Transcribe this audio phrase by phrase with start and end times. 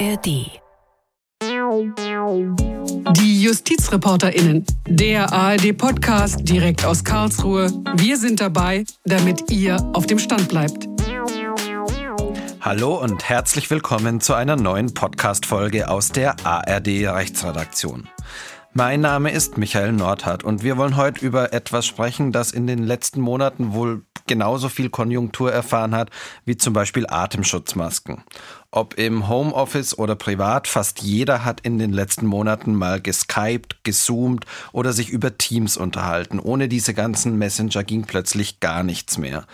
[0.00, 0.60] ARD.
[3.16, 7.70] Die JustizreporterInnen, der ARD-Podcast direkt aus Karlsruhe.
[7.94, 10.88] Wir sind dabei, damit ihr auf dem Stand bleibt.
[12.60, 18.08] Hallo und herzlich willkommen zu einer neuen Podcast-Folge aus der ARD-Rechtsredaktion.
[18.72, 22.82] Mein Name ist Michael Nordhardt und wir wollen heute über etwas sprechen, das in den
[22.82, 26.10] letzten Monaten wohl genauso viel Konjunktur erfahren hat
[26.44, 28.24] wie zum Beispiel Atemschutzmasken.
[28.76, 34.46] Ob im Homeoffice oder privat, fast jeder hat in den letzten Monaten mal geskypt, gesoomt
[34.72, 36.40] oder sich über Teams unterhalten.
[36.40, 39.46] Ohne diese ganzen Messenger ging plötzlich gar nichts mehr.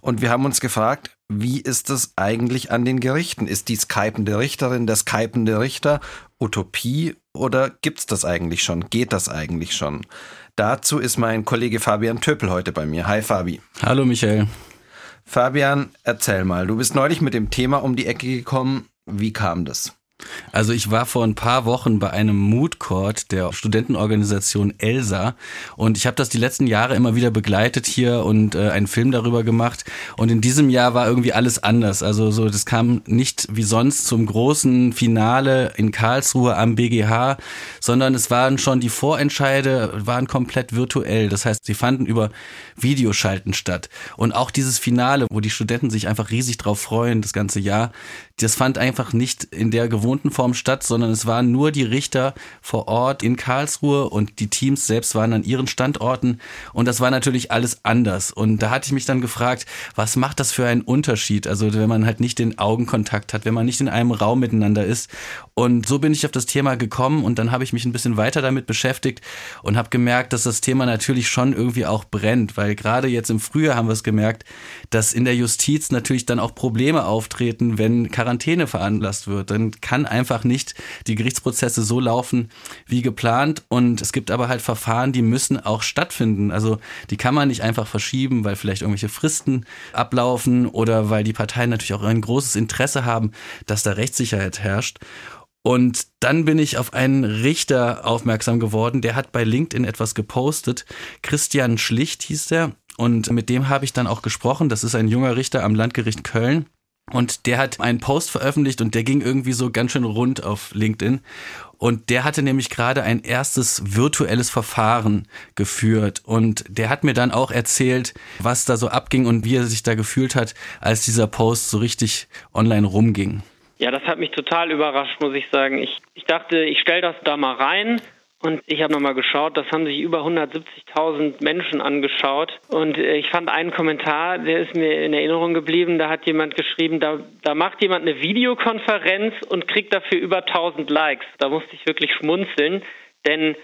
[0.00, 3.46] Und wir haben uns gefragt, wie ist es eigentlich an den Gerichten?
[3.46, 6.00] Ist die skypende Richterin der skypende Richter
[6.40, 8.90] Utopie oder gibt's das eigentlich schon?
[8.90, 10.04] Geht das eigentlich schon?
[10.56, 13.06] Dazu ist mein Kollege Fabian Töpel heute bei mir.
[13.06, 13.60] Hi Fabi.
[13.82, 14.48] Hallo Michael.
[15.24, 18.88] Fabian, erzähl mal, du bist neulich mit dem Thema um die Ecke gekommen.
[19.06, 19.96] Wie kam das?
[20.52, 25.34] Also ich war vor ein paar Wochen bei einem Mood Court der Studentenorganisation ELSA
[25.76, 29.10] und ich habe das die letzten Jahre immer wieder begleitet hier und äh, einen Film
[29.10, 29.84] darüber gemacht
[30.16, 32.04] und in diesem Jahr war irgendwie alles anders.
[32.04, 37.36] Also so das kam nicht wie sonst zum großen Finale in Karlsruhe am BGH,
[37.80, 41.28] sondern es waren schon die Vorentscheide waren komplett virtuell.
[41.28, 42.30] Das heißt, sie fanden über
[42.76, 47.32] Videoschalten statt und auch dieses Finale, wo die Studenten sich einfach riesig drauf freuen, das
[47.32, 47.90] ganze Jahr,
[48.38, 52.34] das fand einfach nicht in der gewohnten Form statt, sondern es waren nur die Richter
[52.60, 56.40] vor Ort in Karlsruhe und die Teams selbst waren an ihren Standorten
[56.72, 58.32] und das war natürlich alles anders.
[58.32, 61.46] Und da hatte ich mich dann gefragt, was macht das für einen Unterschied?
[61.46, 64.84] Also wenn man halt nicht den Augenkontakt hat, wenn man nicht in einem Raum miteinander
[64.84, 65.10] ist.
[65.54, 68.16] Und so bin ich auf das Thema gekommen und dann habe ich mich ein bisschen
[68.16, 69.20] weiter damit beschäftigt
[69.62, 73.38] und habe gemerkt, dass das Thema natürlich schon irgendwie auch brennt, weil gerade jetzt im
[73.38, 74.44] Frühjahr haben wir es gemerkt,
[74.90, 79.50] dass in der Justiz natürlich dann auch Probleme auftreten, wenn Quarantäne veranlasst wird.
[79.50, 80.74] Dann kann einfach nicht
[81.06, 82.48] die Gerichtsprozesse so laufen
[82.86, 83.64] wie geplant.
[83.68, 86.50] Und es gibt aber halt Verfahren, die müssen auch stattfinden.
[86.50, 86.78] Also
[87.10, 91.68] die kann man nicht einfach verschieben, weil vielleicht irgendwelche Fristen ablaufen oder weil die Parteien
[91.68, 93.32] natürlich auch ein großes Interesse haben,
[93.66, 95.00] dass da Rechtssicherheit herrscht.
[95.62, 100.86] Und dann bin ich auf einen Richter aufmerksam geworden, der hat bei LinkedIn etwas gepostet.
[101.20, 102.72] Christian Schlicht hieß der.
[102.96, 104.68] Und mit dem habe ich dann auch gesprochen.
[104.70, 106.66] Das ist ein junger Richter am Landgericht Köln.
[107.12, 110.74] Und der hat einen Post veröffentlicht und der ging irgendwie so ganz schön rund auf
[110.74, 111.20] LinkedIn.
[111.76, 116.22] Und der hatte nämlich gerade ein erstes virtuelles Verfahren geführt.
[116.24, 119.82] Und der hat mir dann auch erzählt, was da so abging und wie er sich
[119.82, 123.42] da gefühlt hat, als dieser Post so richtig online rumging.
[123.76, 125.78] Ja, das hat mich total überrascht, muss ich sagen.
[125.78, 128.00] Ich, ich dachte, ich stelle das da mal rein
[128.44, 132.52] und ich habe nochmal geschaut, das haben sich über 170.000 Menschen angeschaut.
[132.68, 135.98] Und äh, ich fand einen Kommentar, der ist mir in Erinnerung geblieben.
[135.98, 140.90] Da hat jemand geschrieben, da, da macht jemand eine Videokonferenz und kriegt dafür über 1000
[140.90, 141.24] Likes.
[141.38, 142.82] Da musste ich wirklich schmunzeln,
[143.26, 143.56] denn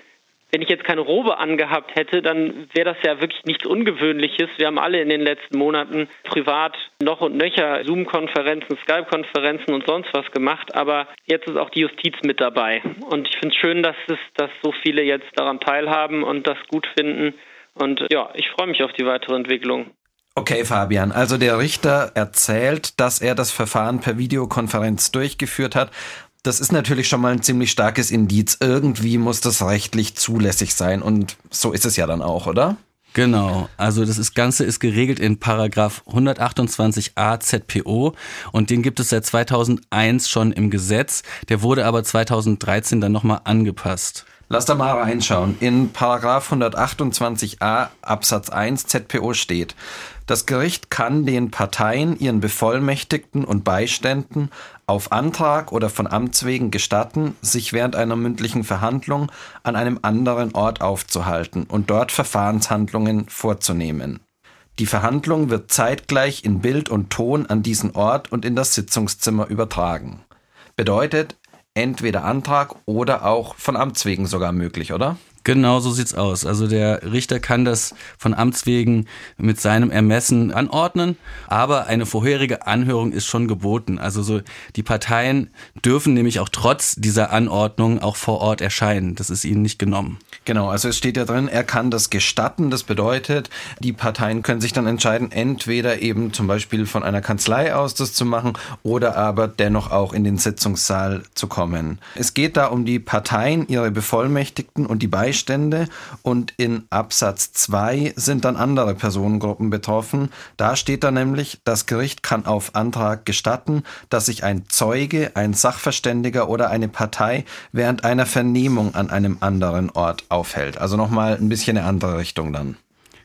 [0.50, 4.48] wenn ich jetzt keine Robe angehabt hätte, dann wäre das ja wirklich nichts Ungewöhnliches.
[4.56, 10.08] Wir haben alle in den letzten Monaten privat noch und nöcher Zoom-Konferenzen, Skype-Konferenzen und sonst
[10.12, 12.82] was gemacht, aber jetzt ist auch die Justiz mit dabei.
[13.08, 16.58] Und ich finde es schön, dass es, dass so viele jetzt daran teilhaben und das
[16.68, 17.34] gut finden.
[17.74, 19.90] Und ja, ich freue mich auf die weitere Entwicklung.
[20.36, 25.90] Okay, Fabian, also der Richter erzählt, dass er das Verfahren per Videokonferenz durchgeführt hat.
[26.42, 28.56] Das ist natürlich schon mal ein ziemlich starkes Indiz.
[28.60, 32.76] Irgendwie muss das rechtlich zulässig sein und so ist es ja dann auch, oder?
[33.12, 38.14] Genau, also das Ganze ist geregelt in Paragraph 128a ZPO
[38.52, 41.22] und den gibt es seit 2001 schon im Gesetz.
[41.48, 44.24] Der wurde aber 2013 dann nochmal angepasst.
[44.48, 45.56] Lass da mal reinschauen.
[45.60, 49.74] In Paragraph 128a Absatz 1 ZPO steht,
[50.26, 54.50] das Gericht kann den Parteien, ihren Bevollmächtigten und Beiständen
[54.90, 59.30] auf Antrag oder von Amts wegen gestatten, sich während einer mündlichen Verhandlung
[59.62, 64.18] an einem anderen Ort aufzuhalten und dort Verfahrenshandlungen vorzunehmen.
[64.80, 69.46] Die Verhandlung wird zeitgleich in Bild und Ton an diesen Ort und in das Sitzungszimmer
[69.46, 70.24] übertragen.
[70.74, 71.36] Bedeutet
[71.74, 75.16] entweder Antrag oder auch von Amts wegen sogar möglich, oder?
[75.50, 76.46] Genau so sieht's aus.
[76.46, 79.06] Also der Richter kann das von Amts wegen
[79.36, 81.16] mit seinem Ermessen anordnen,
[81.48, 83.98] aber eine vorherige Anhörung ist schon geboten.
[83.98, 84.42] Also so
[84.76, 85.50] die Parteien
[85.84, 89.16] dürfen nämlich auch trotz dieser Anordnung auch vor Ort erscheinen.
[89.16, 90.18] Das ist ihnen nicht genommen.
[90.44, 92.70] Genau, also es steht ja drin, er kann das gestatten.
[92.70, 93.50] Das bedeutet,
[93.80, 98.12] die Parteien können sich dann entscheiden, entweder eben zum Beispiel von einer Kanzlei aus das
[98.12, 98.52] zu machen
[98.84, 101.98] oder aber dennoch auch in den Sitzungssaal zu kommen.
[102.14, 105.88] Es geht da um die Parteien, ihre Bevollmächtigten und die Beispiele Sachverstände
[106.22, 110.30] und in Absatz 2 sind dann andere Personengruppen betroffen.
[110.56, 115.54] Da steht da nämlich, das Gericht kann auf Antrag gestatten, dass sich ein Zeuge, ein
[115.54, 120.78] Sachverständiger oder eine Partei während einer Vernehmung an einem anderen Ort aufhält.
[120.78, 122.76] Also nochmal ein bisschen eine andere Richtung dann.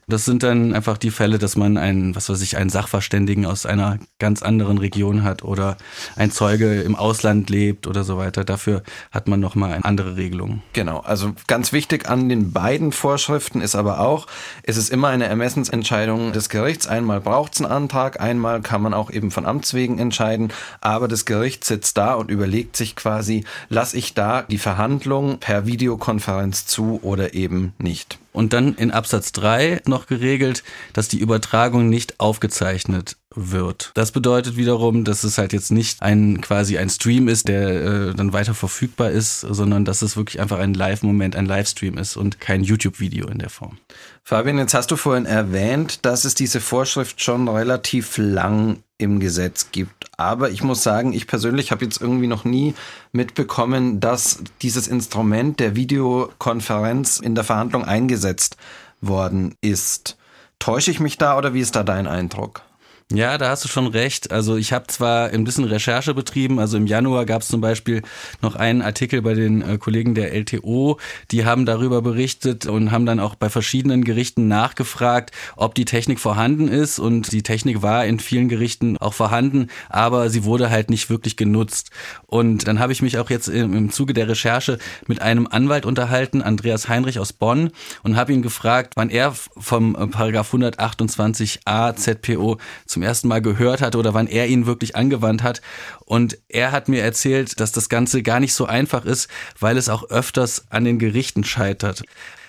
[0.08, 3.66] Das sind dann einfach die Fälle, dass man einen, was weiß ich, einen Sachverständigen aus
[3.66, 5.78] einer ganz anderen Region hat oder
[6.16, 8.44] ein Zeuge im Ausland lebt oder so weiter.
[8.44, 10.62] Dafür hat man nochmal eine andere Regelung.
[10.74, 11.00] Genau.
[11.00, 14.28] Also ganz wichtig an den beiden Vorschriften ist aber auch,
[14.62, 16.86] es ist immer eine Ermessensentscheidung des Gerichts.
[16.86, 20.54] Einmal braucht es einen Antrag, einmal kann man auch eben von Amts wegen entscheiden.
[20.82, 25.66] Aber das Gericht sitzt da und überlegt sich quasi, lasse ich da die Verhandlung per
[25.66, 28.20] Videokonferenz zu oder eben nicht.
[28.36, 33.92] Und dann in Absatz 3 noch geregelt, dass die Übertragung nicht aufgezeichnet wird.
[33.96, 38.14] Das bedeutet wiederum, dass es halt jetzt nicht ein quasi ein Stream ist, der äh,
[38.14, 42.42] dann weiter verfügbar ist, sondern dass es wirklich einfach ein Live-Moment, ein Livestream ist und
[42.42, 43.78] kein YouTube-Video in der Form.
[44.28, 49.70] Fabian, jetzt hast du vorhin erwähnt, dass es diese Vorschrift schon relativ lang im Gesetz
[49.72, 50.06] gibt.
[50.18, 52.74] Aber ich muss sagen, ich persönlich habe jetzt irgendwie noch nie
[53.12, 58.58] mitbekommen, dass dieses Instrument der Videokonferenz in der Verhandlung eingesetzt
[59.00, 60.18] worden ist.
[60.58, 62.65] Täusche ich mich da oder wie ist da dein Eindruck?
[63.14, 64.32] Ja, da hast du schon recht.
[64.32, 68.02] Also ich habe zwar ein bisschen Recherche betrieben, also im Januar gab es zum Beispiel
[68.42, 70.98] noch einen Artikel bei den äh, Kollegen der LTO,
[71.30, 76.20] die haben darüber berichtet und haben dann auch bei verschiedenen Gerichten nachgefragt, ob die Technik
[76.20, 80.90] vorhanden ist und die Technik war in vielen Gerichten auch vorhanden, aber sie wurde halt
[80.90, 81.92] nicht wirklich genutzt.
[82.26, 85.86] Und dann habe ich mich auch jetzt im, im Zuge der Recherche mit einem Anwalt
[85.86, 87.70] unterhalten, Andreas Heinrich aus Bonn,
[88.02, 92.58] und habe ihn gefragt, wann er vom äh, Paragraph 128a ZPO
[92.96, 95.62] zum ersten Mal gehört hatte oder wann er ihn wirklich angewandt hat.
[96.06, 99.90] Und er hat mir erzählt, dass das Ganze gar nicht so einfach ist, weil es
[99.90, 102.04] auch öfters an den Gerichten scheitert.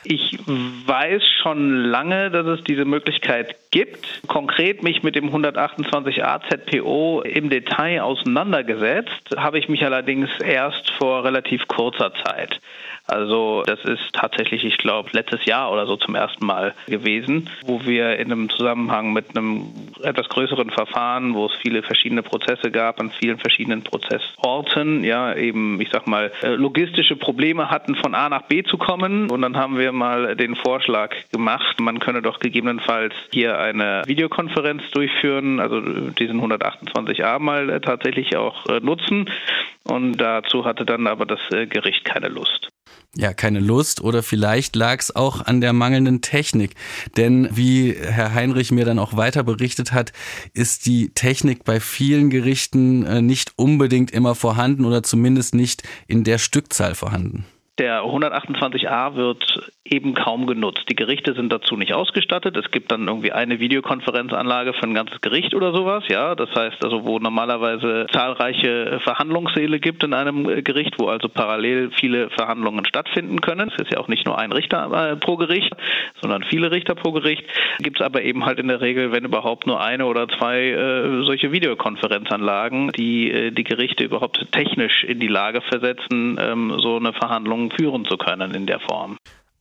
[0.04, 4.22] Ich weiß schon lange, dass es diese Möglichkeit gibt.
[4.28, 11.24] Konkret mich mit dem 128a ZPO im Detail auseinandergesetzt, habe ich mich allerdings erst vor
[11.24, 12.60] relativ kurzer Zeit.
[13.06, 17.84] Also das ist tatsächlich, ich glaube, letztes Jahr oder so zum ersten Mal gewesen, wo
[17.84, 19.68] wir in einem Zusammenhang mit einem
[20.02, 25.80] etwas größeren Verfahren, wo es viele verschiedene Prozesse gab an vielen verschiedenen Prozessorten, ja eben,
[25.80, 29.30] ich sag mal, äh, logistische Probleme hatten, von A nach B zu kommen.
[29.30, 34.82] Und dann haben wir mal den Vorschlag gemacht, man könne doch gegebenenfalls hier eine Videokonferenz
[34.92, 39.28] durchführen, also diesen 128a mal äh, tatsächlich auch äh, nutzen.
[39.88, 42.70] Und dazu hatte dann aber das Gericht keine Lust
[43.16, 46.74] ja, keine Lust oder vielleicht lag es auch an der mangelnden Technik.
[47.16, 50.12] Denn wie Herr Heinrich mir dann auch weiter berichtet hat,
[50.54, 56.24] ist die Technik bei vielen Gerichten äh, nicht unbedingt immer vorhanden oder zumindest nicht in
[56.24, 57.46] der Stückzahl vorhanden.
[57.78, 60.84] Der 128a wird eben kaum genutzt.
[60.88, 62.56] Die Gerichte sind dazu nicht ausgestattet.
[62.56, 66.34] Es gibt dann irgendwie eine Videokonferenzanlage für ein ganzes Gericht oder sowas, ja.
[66.34, 72.30] Das heißt also, wo normalerweise zahlreiche Verhandlungssäle gibt in einem Gericht, wo also parallel viele
[72.30, 73.70] Verhandlungen stattfinden können.
[73.74, 75.72] Es ist ja auch nicht nur ein Richter äh, pro Gericht,
[76.20, 77.44] sondern viele Richter pro Gericht.
[77.78, 81.24] Gibt es aber eben halt in der Regel, wenn überhaupt nur eine oder zwei äh,
[81.24, 87.12] solche Videokonferenzanlagen, die äh, die Gerichte überhaupt technisch in die Lage versetzen, ähm, so eine
[87.12, 89.18] Verhandlung führen zu können in der Form.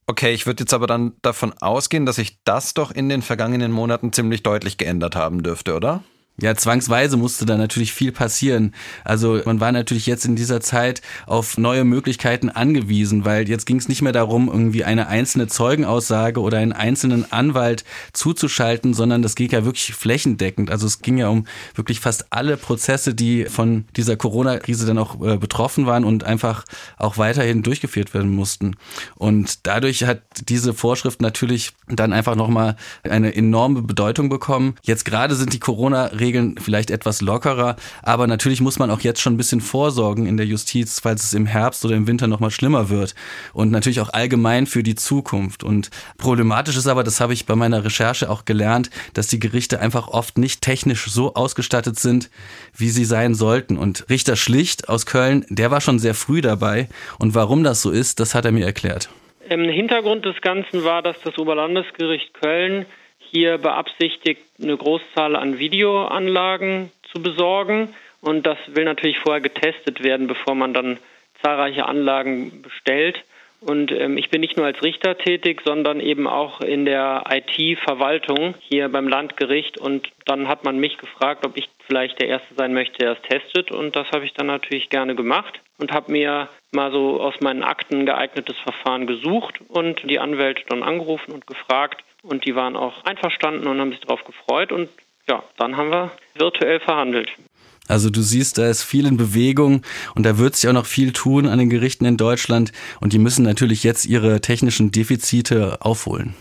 [0.07, 3.71] Okay, ich würde jetzt aber dann davon ausgehen, dass sich das doch in den vergangenen
[3.71, 6.03] Monaten ziemlich deutlich geändert haben dürfte, oder?
[6.41, 8.73] Ja, zwangsweise musste da natürlich viel passieren.
[9.05, 13.77] Also man war natürlich jetzt in dieser Zeit auf neue Möglichkeiten angewiesen, weil jetzt ging
[13.77, 19.35] es nicht mehr darum, irgendwie eine einzelne Zeugenaussage oder einen einzelnen Anwalt zuzuschalten, sondern das
[19.35, 20.71] ging ja wirklich flächendeckend.
[20.71, 25.21] Also es ging ja um wirklich fast alle Prozesse, die von dieser Corona-Krise dann auch
[25.25, 26.65] äh, betroffen waren und einfach
[26.97, 28.75] auch weiterhin durchgeführt werden mussten.
[29.15, 34.75] Und dadurch hat diese Vorschrift natürlich dann einfach nochmal eine enorme Bedeutung bekommen.
[34.83, 39.21] Jetzt gerade sind die Corona- Regeln vielleicht etwas lockerer, aber natürlich muss man auch jetzt
[39.21, 42.49] schon ein bisschen vorsorgen in der Justiz, falls es im Herbst oder im Winter nochmal
[42.49, 43.13] schlimmer wird
[43.53, 45.63] und natürlich auch allgemein für die Zukunft.
[45.63, 49.79] Und problematisch ist aber, das habe ich bei meiner Recherche auch gelernt, dass die Gerichte
[49.79, 52.31] einfach oft nicht technisch so ausgestattet sind,
[52.75, 53.77] wie sie sein sollten.
[53.77, 56.89] Und Richter Schlicht aus Köln, der war schon sehr früh dabei
[57.19, 59.09] und warum das so ist, das hat er mir erklärt.
[59.47, 62.87] Im Hintergrund des Ganzen war, dass das Oberlandesgericht Köln
[63.31, 67.93] hier beabsichtigt, eine Großzahl an Videoanlagen zu besorgen.
[68.21, 70.97] Und das will natürlich vorher getestet werden, bevor man dann
[71.41, 73.23] zahlreiche Anlagen bestellt.
[73.61, 78.53] Und ähm, ich bin nicht nur als Richter tätig, sondern eben auch in der IT-Verwaltung
[78.59, 79.77] hier beim Landgericht.
[79.77, 83.21] Und dann hat man mich gefragt, ob ich vielleicht der Erste sein möchte, der es
[83.21, 83.71] testet.
[83.71, 87.63] Und das habe ich dann natürlich gerne gemacht und habe mir mal so aus meinen
[87.63, 92.03] Akten geeignetes Verfahren gesucht und die Anwälte dann angerufen und gefragt.
[92.27, 94.71] Und die waren auch einverstanden und haben sich darauf gefreut.
[94.71, 94.89] Und
[95.27, 97.29] ja, dann haben wir virtuell verhandelt.
[97.87, 99.83] Also du siehst, da ist viel in Bewegung
[100.15, 103.19] und da wird sich auch noch viel tun an den Gerichten in Deutschland und die
[103.19, 106.33] müssen natürlich jetzt ihre technischen Defizite aufholen.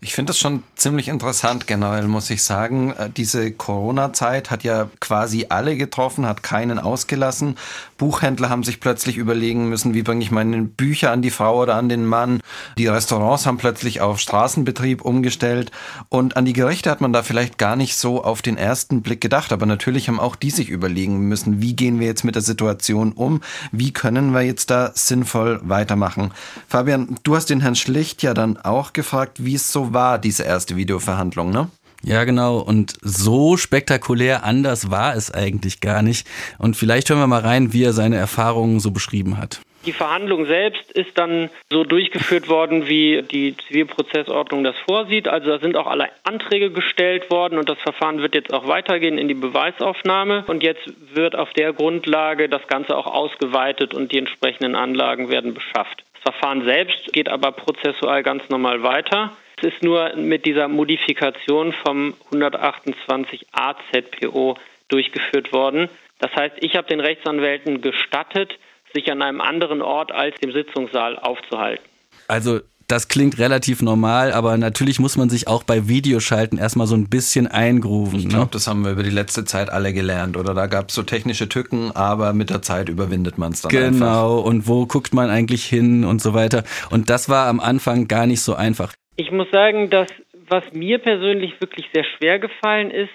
[0.00, 2.92] Ich finde das schon ziemlich interessant generell, muss ich sagen.
[2.92, 7.56] Äh, diese Corona-Zeit hat ja quasi alle getroffen, hat keinen ausgelassen.
[7.96, 11.74] Buchhändler haben sich plötzlich überlegen müssen, wie bringe ich meine Bücher an die Frau oder
[11.74, 12.40] an den Mann.
[12.78, 15.72] Die Restaurants haben plötzlich auf Straßenbetrieb umgestellt.
[16.10, 19.20] Und an die Gerichte hat man da vielleicht gar nicht so auf den ersten Blick
[19.20, 19.52] gedacht.
[19.52, 23.10] Aber natürlich haben auch die sich überlegen müssen, wie gehen wir jetzt mit der Situation
[23.10, 23.40] um?
[23.72, 26.30] Wie können wir jetzt da sinnvoll weitermachen?
[26.68, 30.44] Fabian, du hast den Herrn Schlicht ja dann auch gefragt, wie es so war, diese
[30.44, 31.68] erste Videoverhandlung, ne?
[32.02, 32.58] Ja, genau.
[32.58, 36.28] Und so spektakulär anders war es eigentlich gar nicht.
[36.58, 39.60] Und vielleicht hören wir mal rein, wie er seine Erfahrungen so beschrieben hat.
[39.86, 45.28] Die Verhandlung selbst ist dann so durchgeführt worden, wie die Zivilprozessordnung das vorsieht.
[45.28, 49.18] Also da sind auch alle Anträge gestellt worden und das Verfahren wird jetzt auch weitergehen
[49.18, 50.44] in die Beweisaufnahme.
[50.46, 50.82] Und jetzt
[51.14, 56.04] wird auf der Grundlage das Ganze auch ausgeweitet und die entsprechenden Anlagen werden beschafft.
[56.14, 59.32] Das Verfahren selbst geht aber prozessual ganz normal weiter.
[59.58, 64.56] Es ist nur mit dieser Modifikation vom 128a ZPO
[64.88, 65.88] durchgeführt worden.
[66.18, 68.58] Das heißt, ich habe den Rechtsanwälten gestattet,
[68.94, 71.84] sich an einem anderen Ort als dem Sitzungssaal aufzuhalten.
[72.26, 76.94] Also das klingt relativ normal, aber natürlich muss man sich auch bei Videoschalten erstmal so
[76.94, 78.18] ein bisschen eingrooven.
[78.18, 78.50] Ich glaube, ne?
[78.52, 80.38] das haben wir über die letzte Zeit alle gelernt.
[80.38, 83.70] Oder da gab es so technische Tücken, aber mit der Zeit überwindet man es dann
[83.70, 83.86] genau.
[83.86, 83.98] einfach.
[83.98, 86.64] Genau, und wo guckt man eigentlich hin und so weiter.
[86.88, 88.94] Und das war am Anfang gar nicht so einfach.
[89.20, 93.10] Ich muss sagen, dass was mir persönlich wirklich sehr schwer gefallen ist,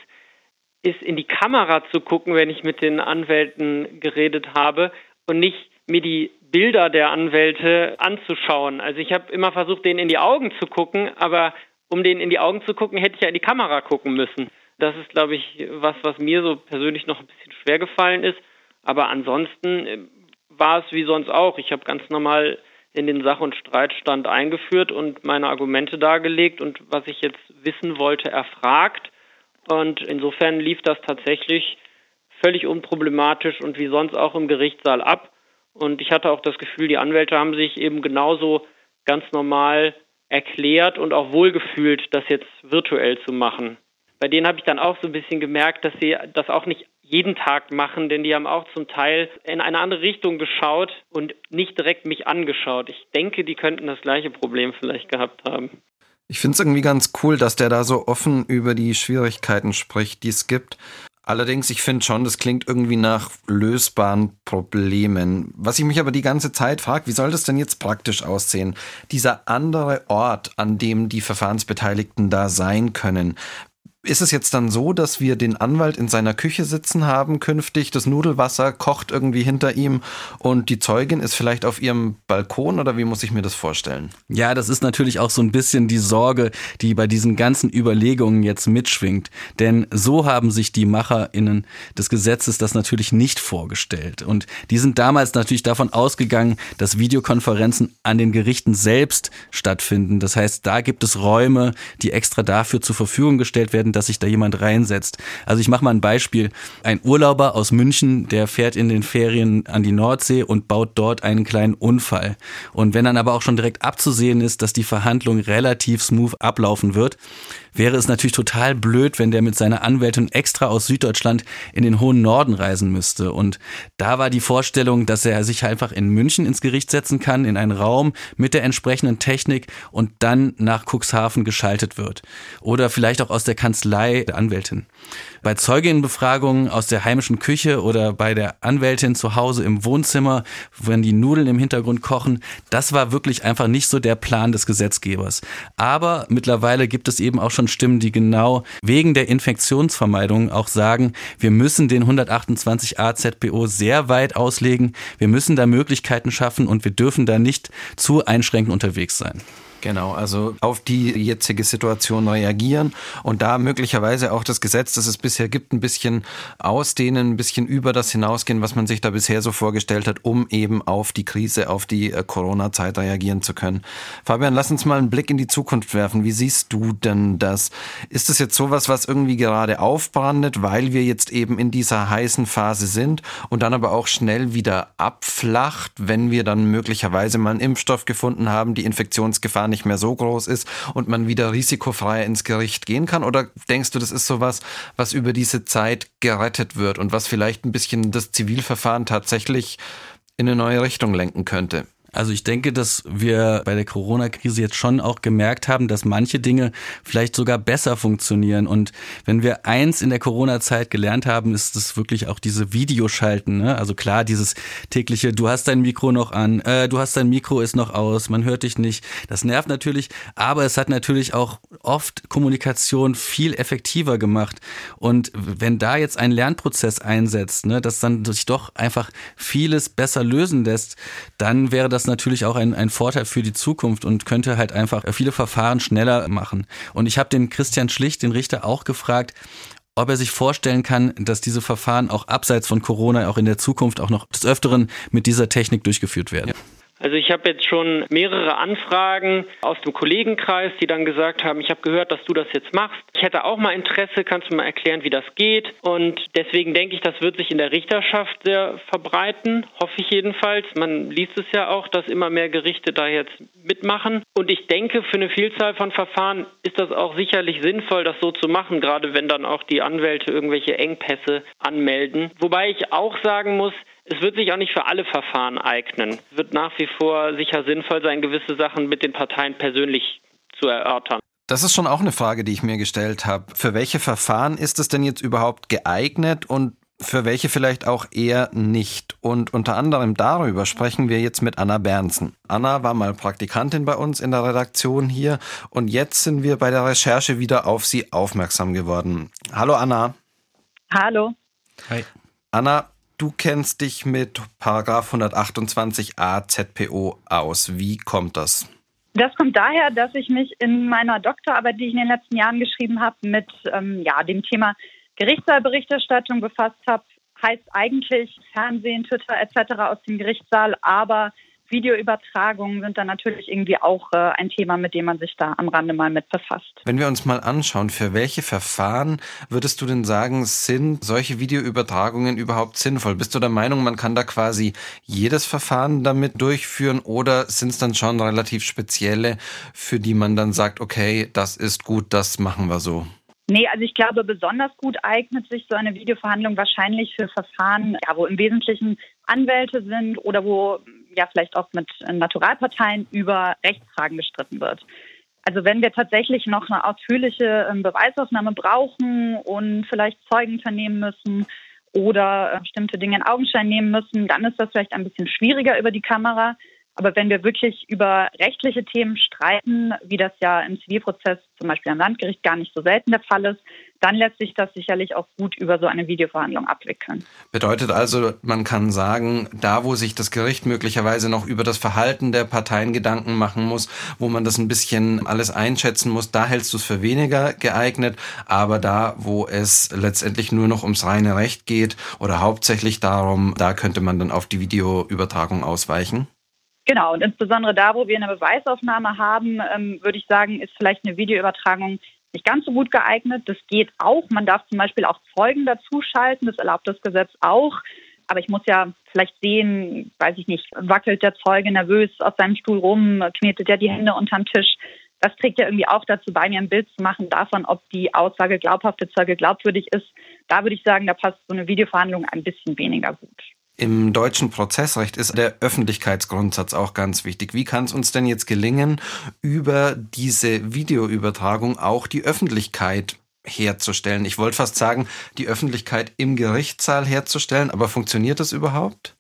[0.82, 4.92] ist in die Kamera zu gucken, wenn ich mit den Anwälten geredet habe
[5.28, 8.82] und nicht mir die Bilder der Anwälte anzuschauen.
[8.82, 11.54] Also ich habe immer versucht, denen in die Augen zu gucken, aber
[11.88, 14.50] um denen in die Augen zu gucken, hätte ich ja in die Kamera gucken müssen.
[14.80, 18.38] Das ist, glaube ich, was, was mir so persönlich noch ein bisschen schwer gefallen ist.
[18.84, 20.00] Aber ansonsten äh,
[20.50, 21.58] war es wie sonst auch.
[21.60, 22.60] Ich habe ganz normal
[22.94, 27.98] in den Sach- und Streitstand eingeführt und meine Argumente dargelegt und was ich jetzt wissen
[27.98, 29.12] wollte, erfragt.
[29.68, 31.78] Und insofern lief das tatsächlich
[32.44, 35.32] völlig unproblematisch und wie sonst auch im Gerichtssaal ab.
[35.74, 38.68] Und ich hatte auch das Gefühl, die Anwälte haben sich eben genauso
[39.06, 39.96] ganz normal
[40.30, 43.78] erklärt und auch wohlgefühlt, das jetzt virtuell zu machen.
[44.20, 46.86] Bei denen habe ich dann auch so ein bisschen gemerkt, dass sie das auch nicht
[47.14, 51.36] jeden Tag machen, denn die haben auch zum Teil in eine andere Richtung geschaut und
[51.50, 52.90] nicht direkt mich angeschaut.
[52.90, 55.70] Ich denke, die könnten das gleiche Problem vielleicht gehabt haben.
[56.28, 60.24] Ich finde es irgendwie ganz cool, dass der da so offen über die Schwierigkeiten spricht,
[60.24, 60.78] die es gibt.
[61.26, 65.54] Allerdings, ich finde schon, das klingt irgendwie nach lösbaren Problemen.
[65.56, 68.76] Was ich mich aber die ganze Zeit frage, wie soll das denn jetzt praktisch aussehen?
[69.12, 73.36] Dieser andere Ort, an dem die Verfahrensbeteiligten da sein können.
[74.06, 77.90] Ist es jetzt dann so, dass wir den Anwalt in seiner Küche sitzen haben künftig?
[77.90, 80.02] Das Nudelwasser kocht irgendwie hinter ihm
[80.40, 84.10] und die Zeugin ist vielleicht auf ihrem Balkon oder wie muss ich mir das vorstellen?
[84.28, 88.44] Ja, das ist natürlich auch so ein bisschen die Sorge, die bei diesen ganzen Überlegungen
[88.44, 89.32] jetzt mitschwingt.
[89.60, 91.66] Denn so haben sich die MacherInnen
[91.98, 94.22] des Gesetzes das natürlich nicht vorgestellt.
[94.22, 100.20] Und die sind damals natürlich davon ausgegangen, dass Videokonferenzen an den Gerichten selbst stattfinden.
[100.20, 104.20] Das heißt, da gibt es Räume, die extra dafür zur Verfügung gestellt werden dass sich
[104.20, 105.18] da jemand reinsetzt.
[105.46, 106.50] Also ich mache mal ein Beispiel.
[106.84, 111.24] Ein Urlauber aus München, der fährt in den Ferien an die Nordsee und baut dort
[111.24, 112.36] einen kleinen Unfall.
[112.74, 116.96] Und wenn dann aber auch schon direkt abzusehen ist, dass die Verhandlung relativ smooth ablaufen
[116.96, 117.18] wird,
[117.74, 122.00] wäre es natürlich total blöd, wenn der mit seiner Anwältin extra aus Süddeutschland in den
[122.00, 123.34] hohen Norden reisen müsste.
[123.34, 123.60] Und
[123.98, 127.58] da war die Vorstellung, dass er sich einfach in München ins Gericht setzen kann, in
[127.58, 132.22] einen Raum mit der entsprechenden Technik und dann nach Cuxhaven geschaltet wird.
[132.62, 134.86] Oder vielleicht auch aus der Kanzlei der Anwältin.
[135.42, 140.44] Bei Zeuginnenbefragungen aus der heimischen Küche oder bei der Anwältin zu Hause im Wohnzimmer,
[140.80, 144.66] wenn die Nudeln im Hintergrund kochen, das war wirklich einfach nicht so der Plan des
[144.66, 145.42] Gesetzgebers.
[145.76, 151.14] Aber mittlerweile gibt es eben auch schon Stimmen, die genau wegen der Infektionsvermeidung auch sagen,
[151.40, 156.92] wir müssen den 128a ZPO sehr weit auslegen, wir müssen da Möglichkeiten schaffen und wir
[156.92, 159.42] dürfen da nicht zu einschränkend unterwegs sein.
[159.84, 165.18] Genau, also auf die jetzige Situation reagieren und da möglicherweise auch das Gesetz, das es
[165.18, 166.24] bisher gibt, ein bisschen
[166.58, 170.48] ausdehnen, ein bisschen über das hinausgehen, was man sich da bisher so vorgestellt hat, um
[170.50, 173.82] eben auf die Krise, auf die äh, Corona-Zeit reagieren zu können.
[174.24, 176.24] Fabian, lass uns mal einen Blick in die Zukunft werfen.
[176.24, 177.70] Wie siehst du denn das?
[178.08, 182.46] Ist es jetzt sowas, was irgendwie gerade aufbrandet, weil wir jetzt eben in dieser heißen
[182.46, 187.60] Phase sind und dann aber auch schnell wieder abflacht, wenn wir dann möglicherweise mal einen
[187.60, 192.44] Impfstoff gefunden haben, die Infektionsgefahr nicht mehr so groß ist und man wieder risikofrei ins
[192.44, 193.24] Gericht gehen kann?
[193.24, 194.62] Oder denkst du, das ist sowas,
[194.96, 199.78] was über diese Zeit gerettet wird und was vielleicht ein bisschen das Zivilverfahren tatsächlich
[200.38, 201.88] in eine neue Richtung lenken könnte?
[202.14, 206.40] Also ich denke, dass wir bei der Corona-Krise jetzt schon auch gemerkt haben, dass manche
[206.40, 206.72] Dinge
[207.04, 208.68] vielleicht sogar besser funktionieren.
[208.68, 208.92] Und
[209.26, 213.58] wenn wir eins in der Corona-Zeit gelernt haben, ist es wirklich auch diese Videoschalten.
[213.58, 213.76] Ne?
[213.78, 214.54] Also klar, dieses
[214.92, 218.30] tägliche, du hast dein Mikro noch an, äh, du hast dein Mikro ist noch aus,
[218.30, 219.04] man hört dich nicht.
[219.28, 224.62] Das nervt natürlich, aber es hat natürlich auch oft Kommunikation viel effektiver gemacht.
[224.98, 230.24] Und wenn da jetzt ein Lernprozess einsetzt, ne, dass dann sich doch einfach vieles besser
[230.24, 230.96] lösen lässt,
[231.38, 234.74] dann wäre das das natürlich auch ein, ein Vorteil für die Zukunft und könnte halt
[234.74, 236.68] einfach viele Verfahren schneller machen.
[236.94, 239.34] Und ich habe den Christian Schlicht, den Richter, auch gefragt,
[239.96, 243.58] ob er sich vorstellen kann, dass diese Verfahren auch abseits von Corona auch in der
[243.58, 246.50] Zukunft auch noch des Öfteren mit dieser Technik durchgeführt werden.
[246.50, 246.56] Ja.
[247.04, 251.70] Also ich habe jetzt schon mehrere Anfragen aus dem Kollegenkreis, die dann gesagt haben, ich
[251.70, 253.04] habe gehört, dass du das jetzt machst.
[253.14, 255.74] Ich hätte auch mal Interesse, kannst du mal erklären, wie das geht?
[255.82, 260.66] Und deswegen denke ich, das wird sich in der Richterschaft sehr verbreiten, hoffe ich jedenfalls.
[260.76, 264.24] Man liest es ja auch, dass immer mehr Gerichte da jetzt mitmachen.
[264.34, 268.32] Und ich denke, für eine Vielzahl von Verfahren ist das auch sicherlich sinnvoll, das so
[268.32, 272.32] zu machen, gerade wenn dann auch die Anwälte irgendwelche Engpässe anmelden.
[272.40, 273.74] Wobei ich auch sagen muss,
[274.06, 276.20] es wird sich auch nicht für alle Verfahren eignen.
[276.32, 280.22] Es wird nach wie vor sicher sinnvoll sein, gewisse Sachen mit den Parteien persönlich
[280.60, 281.20] zu erörtern.
[281.48, 283.54] Das ist schon auch eine Frage, die ich mir gestellt habe.
[283.56, 288.50] Für welche Verfahren ist es denn jetzt überhaupt geeignet und für welche vielleicht auch eher
[288.54, 289.18] nicht.
[289.20, 292.36] Und unter anderem darüber sprechen wir jetzt mit Anna Bernsen.
[292.48, 296.72] Anna war mal Praktikantin bei uns in der Redaktion hier und jetzt sind wir bei
[296.72, 299.32] der Recherche wieder auf sie aufmerksam geworden.
[299.52, 300.14] Hallo Anna.
[300.94, 301.34] Hallo.
[301.90, 302.06] Hi.
[302.52, 302.93] Anna,
[303.24, 307.80] du kennst dich mit Paragraph 128a ZPO aus.
[307.80, 308.70] Wie kommt das?
[309.14, 312.60] Das kommt daher, dass ich mich in meiner Doktorarbeit, die ich in den letzten Jahren
[312.60, 314.74] geschrieben habe, mit ähm, ja, dem Thema
[315.16, 317.04] Gerichtssaalberichterstattung befasst habe.
[317.42, 319.74] Heißt eigentlich Fernsehen, Twitter etc.
[319.80, 321.32] aus dem Gerichtssaal, aber
[321.74, 325.68] Videoübertragungen sind dann natürlich irgendwie auch äh, ein Thema, mit dem man sich da am
[325.68, 326.82] Rande mal mit befasst.
[326.86, 332.38] Wenn wir uns mal anschauen, für welche Verfahren würdest du denn sagen, sind solche Videoübertragungen
[332.38, 333.16] überhaupt sinnvoll?
[333.16, 334.72] Bist du der Meinung, man kann da quasi
[335.04, 339.38] jedes Verfahren damit durchführen oder sind es dann schon relativ spezielle,
[339.74, 343.06] für die man dann sagt, okay, das ist gut, das machen wir so?
[343.50, 348.16] Nee, also ich glaube, besonders gut eignet sich so eine Videoverhandlung wahrscheinlich für Verfahren, ja,
[348.16, 350.80] wo im Wesentlichen Anwälte sind oder wo
[351.16, 354.86] ja vielleicht auch mit Naturalparteien über Rechtsfragen gestritten wird.
[355.46, 361.46] Also wenn wir tatsächlich noch eine ausführliche ähm, Beweisaufnahme brauchen und vielleicht Zeugen vernehmen müssen
[361.94, 365.78] oder äh, bestimmte Dinge in Augenschein nehmen müssen, dann ist das vielleicht ein bisschen schwieriger
[365.78, 366.56] über die Kamera.
[366.96, 371.92] Aber wenn wir wirklich über rechtliche Themen streiten, wie das ja im Zivilprozess zum Beispiel
[371.92, 373.62] am Landgericht gar nicht so selten der Fall ist,
[374.00, 377.24] dann lässt sich das sicherlich auch gut über so eine Videoverhandlung abwickeln.
[377.54, 382.34] Bedeutet also, man kann sagen, da wo sich das Gericht möglicherweise noch über das Verhalten
[382.34, 383.88] der Parteien Gedanken machen muss,
[384.20, 388.18] wo man das ein bisschen alles einschätzen muss, da hältst du es für weniger geeignet,
[388.46, 393.74] aber da, wo es letztendlich nur noch ums reine Recht geht oder hauptsächlich darum, da
[393.74, 396.28] könnte man dann auf die Videoübertragung ausweichen?
[396.86, 401.06] Genau, und insbesondere da, wo wir eine Beweisaufnahme haben, ähm, würde ich sagen, ist vielleicht
[401.06, 402.00] eine Videoübertragung
[402.34, 403.44] nicht ganz so gut geeignet.
[403.46, 404.24] Das geht auch.
[404.30, 406.48] Man darf zum Beispiel auch Zeugen dazuschalten.
[406.48, 407.80] Das erlaubt das Gesetz auch.
[408.28, 412.56] Aber ich muss ja vielleicht sehen, weiß ich nicht, wackelt der Zeuge nervös auf seinem
[412.56, 414.76] Stuhl rum, knetet er die Hände unterm Tisch.
[415.20, 418.14] Das trägt ja irgendwie auch dazu bei, mir ein Bild zu machen davon, ob die
[418.14, 420.08] Aussage glaubhafte Zeuge glaubwürdig ist.
[420.48, 423.42] Da würde ich sagen, da passt so eine Videoverhandlung ein bisschen weniger gut.
[423.76, 427.56] Im deutschen Prozessrecht ist der Öffentlichkeitsgrundsatz auch ganz wichtig.
[427.56, 429.02] Wie kann es uns denn jetzt gelingen,
[429.42, 434.26] über diese Videoübertragung auch die Öffentlichkeit herzustellen?
[434.26, 435.08] Ich wollte fast sagen,
[435.40, 439.16] die Öffentlichkeit im Gerichtssaal herzustellen, aber funktioniert das überhaupt?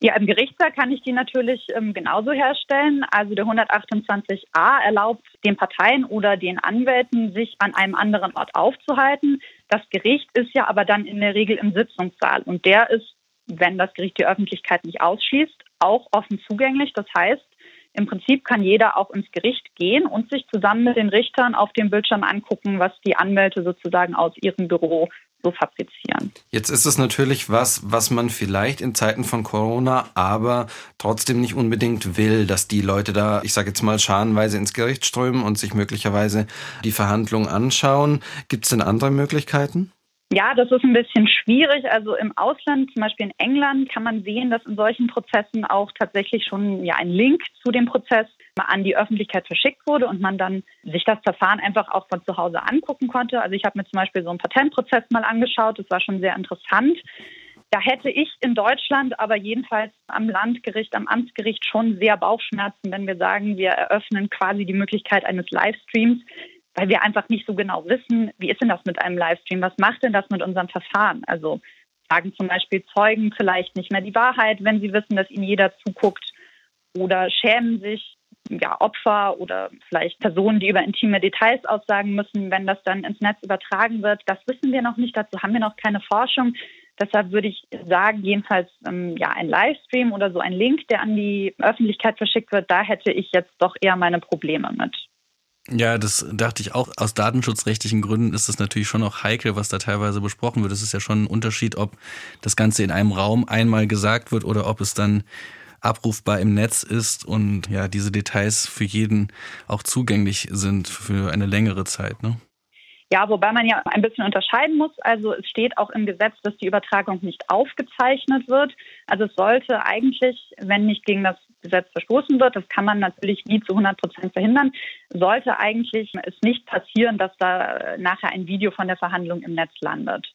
[0.00, 3.06] Ja, im Gerichtssaal kann ich die natürlich ähm, genauso herstellen.
[3.10, 9.40] Also der 128a erlaubt den Parteien oder den Anwälten, sich an einem anderen Ort aufzuhalten.
[9.68, 13.13] Das Gericht ist ja aber dann in der Regel im Sitzungssaal und der ist
[13.46, 16.92] wenn das Gericht die Öffentlichkeit nicht ausschließt, auch offen zugänglich.
[16.94, 17.44] Das heißt,
[17.92, 21.72] im Prinzip kann jeder auch ins Gericht gehen und sich zusammen mit den Richtern auf
[21.72, 25.08] dem Bildschirm angucken, was die Anwälte sozusagen aus ihrem Büro
[25.44, 26.32] so fabrizieren.
[26.50, 30.66] Jetzt ist es natürlich was, was man vielleicht in Zeiten von Corona aber
[30.98, 35.04] trotzdem nicht unbedingt will, dass die Leute da, ich sage jetzt mal, scharenweise ins Gericht
[35.04, 36.46] strömen und sich möglicherweise
[36.82, 38.20] die Verhandlungen anschauen.
[38.48, 39.92] Gibt es denn andere Möglichkeiten?
[40.32, 41.84] Ja, das ist ein bisschen schwierig.
[41.90, 45.92] Also im Ausland, zum Beispiel in England, kann man sehen, dass in solchen Prozessen auch
[45.92, 50.38] tatsächlich schon ja, ein Link zu dem Prozess an die Öffentlichkeit verschickt wurde und man
[50.38, 53.42] dann sich das Verfahren einfach auch von zu Hause angucken konnte.
[53.42, 55.78] Also ich habe mir zum Beispiel so einen Patentprozess mal angeschaut.
[55.78, 56.96] Das war schon sehr interessant.
[57.70, 63.06] Da hätte ich in Deutschland aber jedenfalls am Landgericht, am Amtsgericht schon sehr Bauchschmerzen, wenn
[63.06, 66.22] wir sagen, wir eröffnen quasi die Möglichkeit eines Livestreams
[66.74, 69.60] weil wir einfach nicht so genau wissen, wie ist denn das mit einem Livestream?
[69.60, 71.22] Was macht denn das mit unserem Verfahren?
[71.26, 71.60] Also
[72.10, 75.72] sagen zum Beispiel Zeugen vielleicht nicht mehr die Wahrheit, wenn sie wissen, dass ihnen jeder
[75.84, 76.32] zuguckt
[76.96, 78.16] oder schämen sich
[78.50, 83.20] ja, Opfer oder vielleicht Personen, die über intime Details aussagen müssen, wenn das dann ins
[83.20, 84.22] Netz übertragen wird.
[84.26, 86.54] Das wissen wir noch nicht, dazu haben wir noch keine Forschung.
[87.00, 91.16] Deshalb würde ich sagen, jedenfalls ähm, ja ein Livestream oder so ein Link, der an
[91.16, 94.94] die Öffentlichkeit verschickt wird, da hätte ich jetzt doch eher meine Probleme mit.
[95.70, 96.90] Ja, das dachte ich auch.
[96.98, 100.72] Aus datenschutzrechtlichen Gründen ist es natürlich schon auch heikel, was da teilweise besprochen wird.
[100.72, 101.96] Es ist ja schon ein Unterschied, ob
[102.42, 105.24] das Ganze in einem Raum einmal gesagt wird oder ob es dann
[105.80, 109.28] abrufbar im Netz ist und ja, diese Details für jeden
[109.68, 112.22] auch zugänglich sind für eine längere Zeit.
[112.22, 112.36] Ne?
[113.12, 114.90] Ja, wobei man ja ein bisschen unterscheiden muss.
[115.00, 118.74] Also es steht auch im Gesetz, dass die Übertragung nicht aufgezeichnet wird.
[119.06, 123.44] Also es sollte eigentlich, wenn nicht gegen das Gesetz verstoßen wird, das kann man natürlich
[123.46, 124.72] nie zu 100 Prozent verhindern,
[125.08, 129.72] sollte eigentlich es nicht passieren, dass da nachher ein Video von der Verhandlung im Netz
[129.80, 130.26] landet.